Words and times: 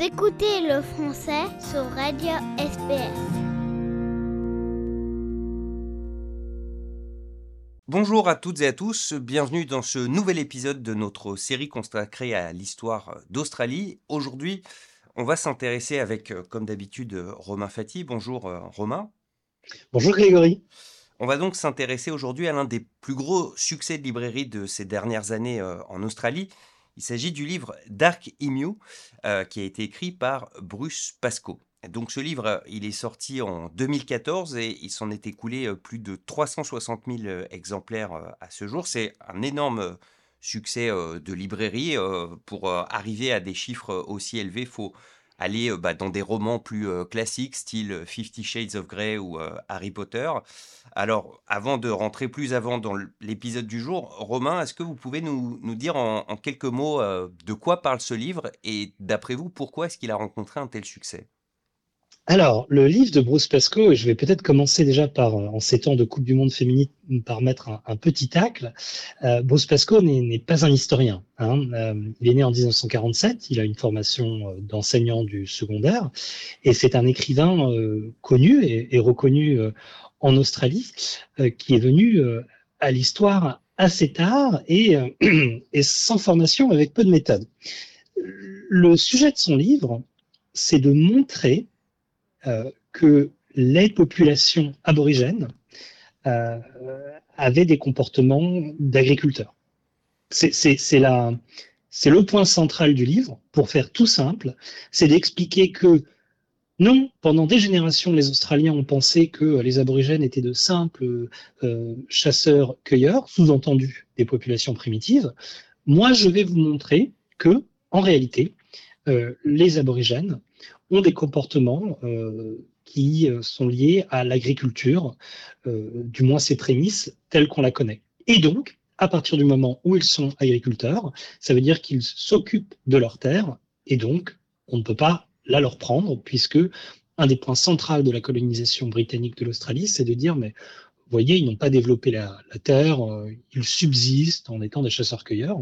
Vous 0.00 0.06
écoutez 0.06 0.62
le 0.62 0.80
français 0.80 1.44
sur 1.60 1.84
Radio 1.90 2.30
SPS. 2.56 3.18
Bonjour 7.86 8.26
à 8.26 8.34
toutes 8.34 8.62
et 8.62 8.68
à 8.68 8.72
tous, 8.72 9.12
bienvenue 9.12 9.66
dans 9.66 9.82
ce 9.82 9.98
nouvel 9.98 10.38
épisode 10.38 10.82
de 10.82 10.94
notre 10.94 11.36
série 11.36 11.68
consacrée 11.68 12.34
à 12.34 12.50
l'histoire 12.54 13.18
d'Australie. 13.28 14.00
Aujourd'hui, 14.08 14.62
on 15.16 15.24
va 15.24 15.36
s'intéresser 15.36 15.98
avec, 15.98 16.30
euh, 16.30 16.44
comme 16.48 16.64
d'habitude, 16.64 17.12
euh, 17.12 17.34
Romain 17.36 17.68
Fati. 17.68 18.02
Bonjour 18.02 18.46
euh, 18.46 18.60
Romain. 18.74 19.10
Bonjour 19.92 20.12
Grégory. 20.12 20.64
On 21.18 21.26
va 21.26 21.36
donc 21.36 21.54
s'intéresser 21.54 22.10
aujourd'hui 22.10 22.48
à 22.48 22.54
l'un 22.54 22.64
des 22.64 22.86
plus 23.02 23.14
gros 23.14 23.54
succès 23.54 23.98
de 23.98 24.04
librairie 24.04 24.46
de 24.46 24.64
ces 24.64 24.86
dernières 24.86 25.32
années 25.32 25.60
en 25.60 26.02
Australie. 26.02 26.48
Il 26.96 27.02
s'agit 27.02 27.32
du 27.32 27.46
livre 27.46 27.74
Dark 27.88 28.34
Emu, 28.40 28.74
qui 29.48 29.60
a 29.60 29.64
été 29.64 29.82
écrit 29.82 30.12
par 30.12 30.50
Bruce 30.60 31.14
Pascoe. 31.20 31.58
Donc 31.88 32.10
ce 32.12 32.20
livre, 32.20 32.62
il 32.66 32.84
est 32.84 32.92
sorti 32.92 33.40
en 33.40 33.70
2014 33.70 34.56
et 34.56 34.78
il 34.82 34.90
s'en 34.90 35.10
est 35.10 35.26
écoulé 35.26 35.74
plus 35.76 35.98
de 35.98 36.16
360 36.16 37.04
000 37.06 37.44
exemplaires 37.50 38.34
à 38.40 38.50
ce 38.50 38.66
jour. 38.66 38.86
C'est 38.86 39.14
un 39.26 39.40
énorme 39.40 39.96
succès 40.40 40.88
de 40.88 41.32
librairie. 41.32 41.96
pour 42.44 42.68
arriver 42.68 43.32
à 43.32 43.40
des 43.40 43.54
chiffres 43.54 43.94
aussi 43.94 44.38
élevés, 44.38 44.62
il 44.62 44.66
faut 44.66 44.92
aller 45.40 45.76
bah, 45.76 45.94
dans 45.94 46.10
des 46.10 46.22
romans 46.22 46.58
plus 46.58 46.88
classiques, 47.10 47.56
style 47.56 48.04
Fifty 48.06 48.44
Shades 48.44 48.76
of 48.76 48.86
Grey 48.86 49.18
ou 49.18 49.38
Harry 49.68 49.90
Potter. 49.90 50.30
Alors, 50.92 51.42
avant 51.46 51.78
de 51.78 51.88
rentrer 51.88 52.28
plus 52.28 52.54
avant 52.54 52.78
dans 52.78 52.94
l'épisode 53.20 53.66
du 53.66 53.80
jour, 53.80 54.16
Romain, 54.18 54.62
est-ce 54.62 54.74
que 54.74 54.82
vous 54.82 54.94
pouvez 54.94 55.20
nous, 55.20 55.74
dire 55.74 55.96
en, 55.96 56.24
en, 56.28 56.36
quelques 56.36 56.64
mots 56.64 57.00
de 57.02 57.52
quoi 57.52 57.82
parle 57.82 58.00
ce 58.00 58.14
livre 58.14 58.52
et 58.62 58.94
d'après 59.00 59.34
vous, 59.34 59.48
pourquoi 59.48 59.86
est-ce 59.86 59.98
qu'il 59.98 60.10
a 60.10 60.16
rencontré 60.16 60.60
un 60.60 60.66
tel 60.66 60.84
succès? 60.84 61.28
Alors, 62.26 62.66
le 62.68 62.86
livre 62.86 63.10
de 63.10 63.20
Bruce 63.20 63.48
Pascoe, 63.48 63.94
je 63.94 64.06
vais 64.06 64.14
peut-être 64.14 64.42
commencer 64.42 64.84
déjà 64.84 65.08
par, 65.08 65.36
euh, 65.36 65.48
en 65.48 65.58
ces 65.58 65.80
temps 65.80 65.96
de 65.96 66.04
Coupe 66.04 66.22
du 66.22 66.34
Monde 66.34 66.52
féminine, 66.52 66.86
par 67.24 67.42
mettre 67.42 67.82
un, 67.86 67.96
petit 67.96 68.28
tacle. 68.28 68.72
Euh, 69.24 69.42
Bruce 69.42 69.66
Pascoe 69.66 70.00
n'est 70.00 70.38
pas 70.38 70.64
un 70.64 70.70
historien. 70.70 71.24
Hein. 71.38 71.60
Euh, 71.72 71.94
il 72.20 72.30
est 72.30 72.34
né 72.34 72.44
en 72.44 72.52
1947, 72.52 73.50
il 73.50 73.58
a 73.58 73.64
une 73.64 73.74
formation 73.74 74.54
d'enseignant 74.60 75.24
du 75.24 75.46
secondaire, 75.46 76.10
et 76.62 76.72
c'est 76.72 76.94
un 76.94 77.06
écrivain 77.06 77.68
connu 78.20 78.64
et, 78.64 78.98
reconnu 79.00 79.58
en 80.20 80.36
Australie, 80.36 80.92
qui 81.58 81.74
est 81.74 81.80
venu 81.80 82.20
à 82.78 82.92
l'histoire 82.92 83.60
assez 83.76 84.12
tard 84.12 84.62
et, 84.68 84.94
et 85.72 85.82
sans 85.82 86.18
formation, 86.18 86.70
avec 86.70 86.94
peu 86.94 87.02
de 87.02 87.10
méthode. 87.10 87.44
Le 88.14 88.96
sujet 88.96 89.32
de 89.32 89.38
son 89.38 89.56
livre, 89.56 90.02
c'est 90.52 90.78
de 90.78 90.92
montrer 90.92 91.66
que 92.92 93.30
les 93.54 93.88
populations 93.88 94.72
aborigènes 94.84 95.48
euh, 96.26 96.58
avaient 97.36 97.64
des 97.64 97.78
comportements 97.78 98.62
d'agriculteurs. 98.78 99.54
C'est 100.30 100.50
le 101.00 102.20
point 102.24 102.44
central 102.44 102.94
du 102.94 103.06
livre, 103.06 103.40
pour 103.52 103.70
faire 103.70 103.90
tout 103.90 104.06
simple, 104.06 104.54
c'est 104.90 105.08
d'expliquer 105.08 105.72
que 105.72 106.04
non, 106.78 107.10
pendant 107.20 107.46
des 107.46 107.58
générations, 107.58 108.12
les 108.12 108.30
Australiens 108.30 108.72
ont 108.72 108.84
pensé 108.84 109.28
que 109.28 109.60
les 109.60 109.78
aborigènes 109.78 110.22
étaient 110.22 110.40
de 110.40 110.52
simples 110.52 111.28
euh, 111.62 111.94
chasseurs-cueilleurs, 112.08 113.28
sous-entendu 113.28 114.06
des 114.16 114.24
populations 114.24 114.72
primitives. 114.72 115.32
Moi, 115.86 116.12
je 116.12 116.28
vais 116.28 116.44
vous 116.44 116.56
montrer 116.56 117.12
que, 117.38 117.64
en 117.90 118.00
réalité, 118.00 118.54
euh, 119.08 119.34
les 119.44 119.78
aborigènes 119.78 120.40
ont 120.90 121.00
des 121.00 121.12
comportements 121.12 121.98
euh, 122.02 122.66
qui 122.84 123.30
euh, 123.30 123.42
sont 123.42 123.68
liés 123.68 124.04
à 124.10 124.24
l'agriculture, 124.24 125.14
euh, 125.66 125.90
du 126.04 126.22
moins 126.22 126.38
ses 126.38 126.56
prémices 126.56 127.16
telles 127.28 127.48
qu'on 127.48 127.62
la 127.62 127.70
connaît. 127.70 128.02
Et 128.26 128.38
donc, 128.38 128.78
à 128.98 129.08
partir 129.08 129.38
du 129.38 129.44
moment 129.44 129.80
où 129.84 129.96
ils 129.96 130.02
sont 130.02 130.34
agriculteurs, 130.38 131.12
ça 131.38 131.54
veut 131.54 131.60
dire 131.60 131.80
qu'ils 131.80 132.02
s'occupent 132.02 132.74
de 132.86 132.98
leurs 132.98 133.18
terres, 133.18 133.56
et 133.86 133.96
donc 133.96 134.36
on 134.68 134.78
ne 134.78 134.82
peut 134.82 134.96
pas 134.96 135.28
la 135.46 135.60
leur 135.60 135.78
prendre, 135.78 136.20
puisque 136.20 136.58
un 137.16 137.26
des 137.26 137.36
points 137.36 137.54
centraux 137.54 138.02
de 138.02 138.10
la 138.10 138.20
colonisation 138.20 138.88
britannique 138.88 139.36
de 139.36 139.44
l'Australie, 139.44 139.88
c'est 139.88 140.04
de 140.04 140.14
dire, 140.14 140.36
mais 140.36 140.54
vous 141.06 141.12
voyez, 141.12 141.36
ils 141.36 141.44
n'ont 141.44 141.56
pas 141.56 141.70
développé 141.70 142.10
la, 142.10 142.38
la 142.52 142.58
terre, 142.58 143.00
ils 143.52 143.64
subsistent 143.64 144.48
en 144.50 144.60
étant 144.60 144.82
des 144.82 144.90
chasseurs-cueilleurs. 144.90 145.58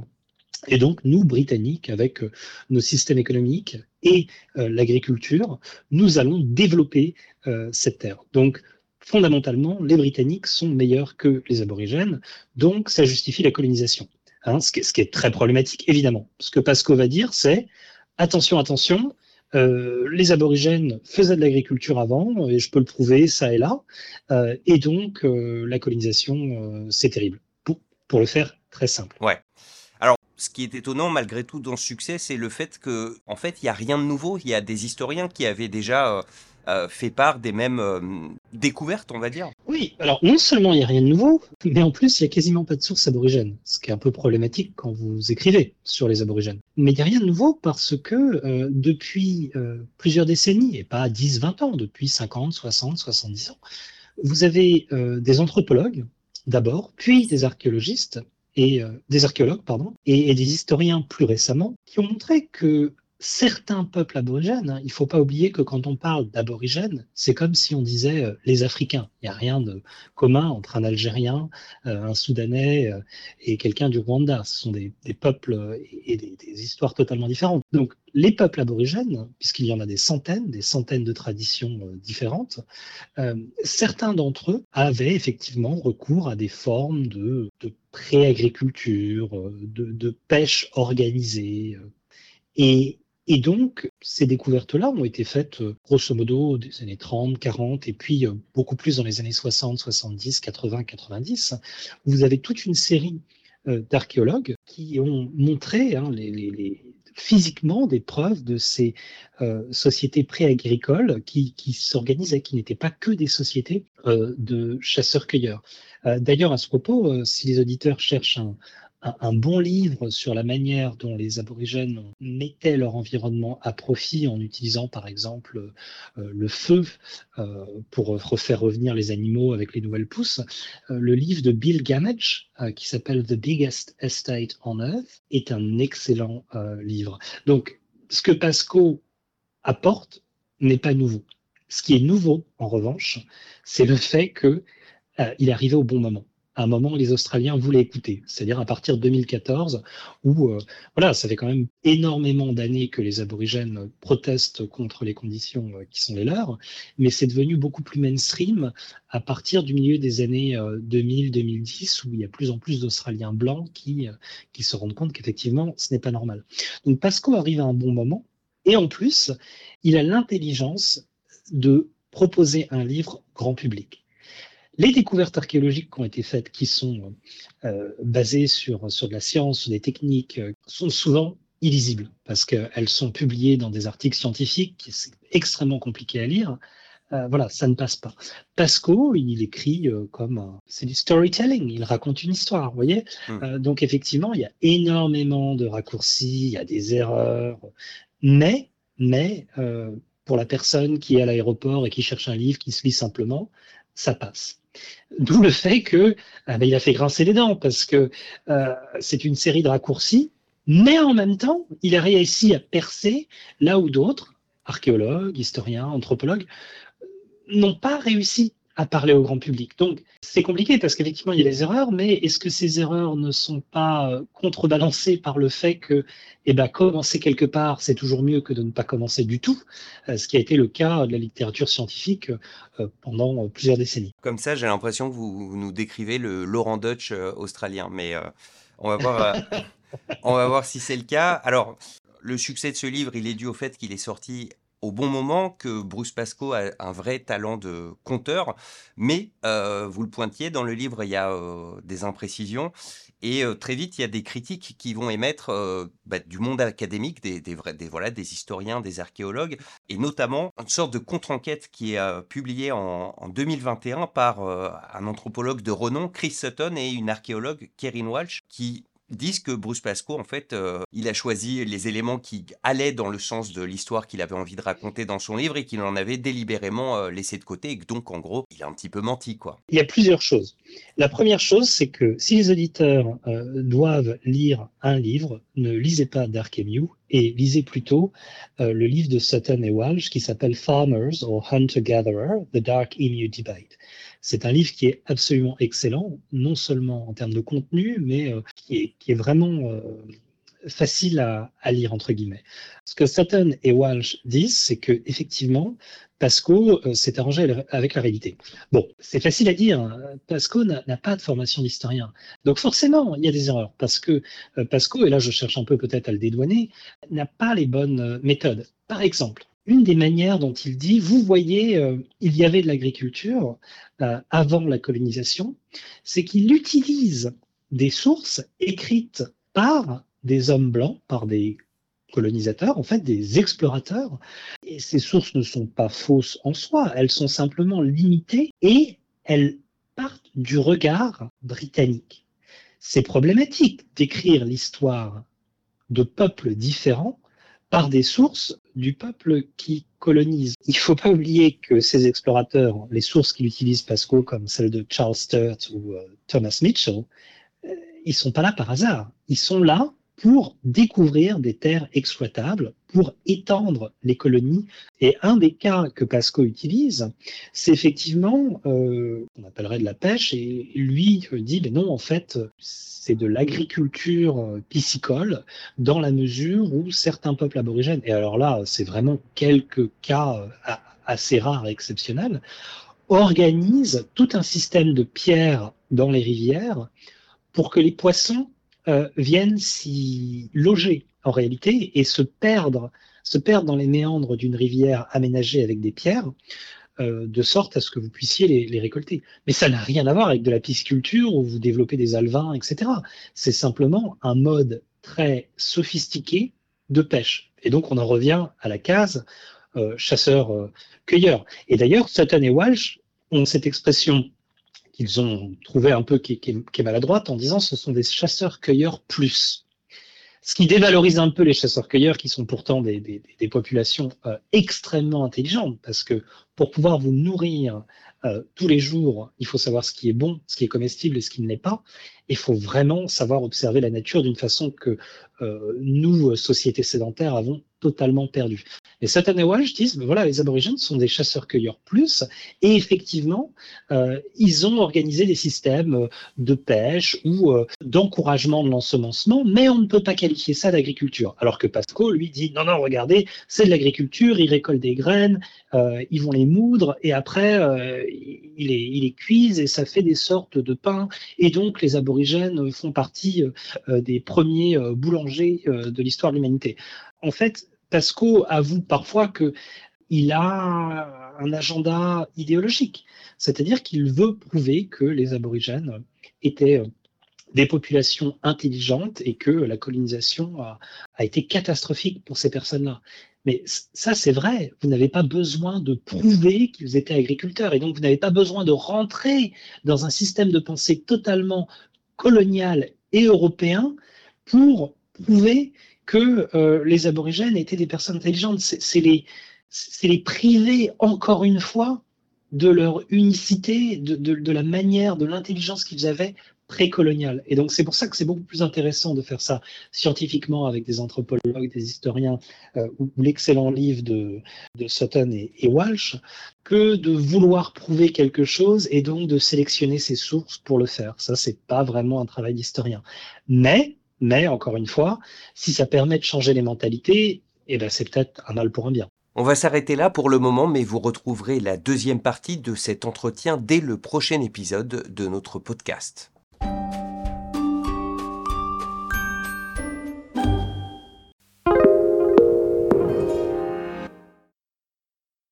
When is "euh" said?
2.22-2.32, 4.56-4.68, 7.46-7.68, 36.16-36.22, 36.68-36.88, 37.80-38.00, 58.82-58.90, 68.24-68.34, 71.86-72.02, 89.36-89.56, 91.76-91.90, 95.60-95.76, 109.40-109.64, 114.06-114.34, 116.06-116.20, 126.18-126.30, 127.38-127.64, 130.90-130.98, 150.48-150.58, 155.76-155.84, 177.64-177.90, 180.38-180.52, 187.12-187.26, 208.48-208.74, 224.08-224.22, 230.08-230.16, 232.78-232.86, 249.44-249.88, 251.30-251.80, 253.44-253.54, 270.52-270.82, 276.96-277.10, 283.26-283.62, 298.32-298.42, 299.70-299.80, 306.84-306.94, 321.76-321.98, 324.00-324.18, 355.94-356.06, 357.64-357.68, 368.66-369.26, 380.68-380.72, 388.88-389.08, 397.00-397.26, 409.76-409.94, 424.26-424.36, 428.24-428.42, 435.40-435.78, 443.92-444.18, 457.60-458.04, 463.88-464.00, 496.54-496.84, 512.76-512.86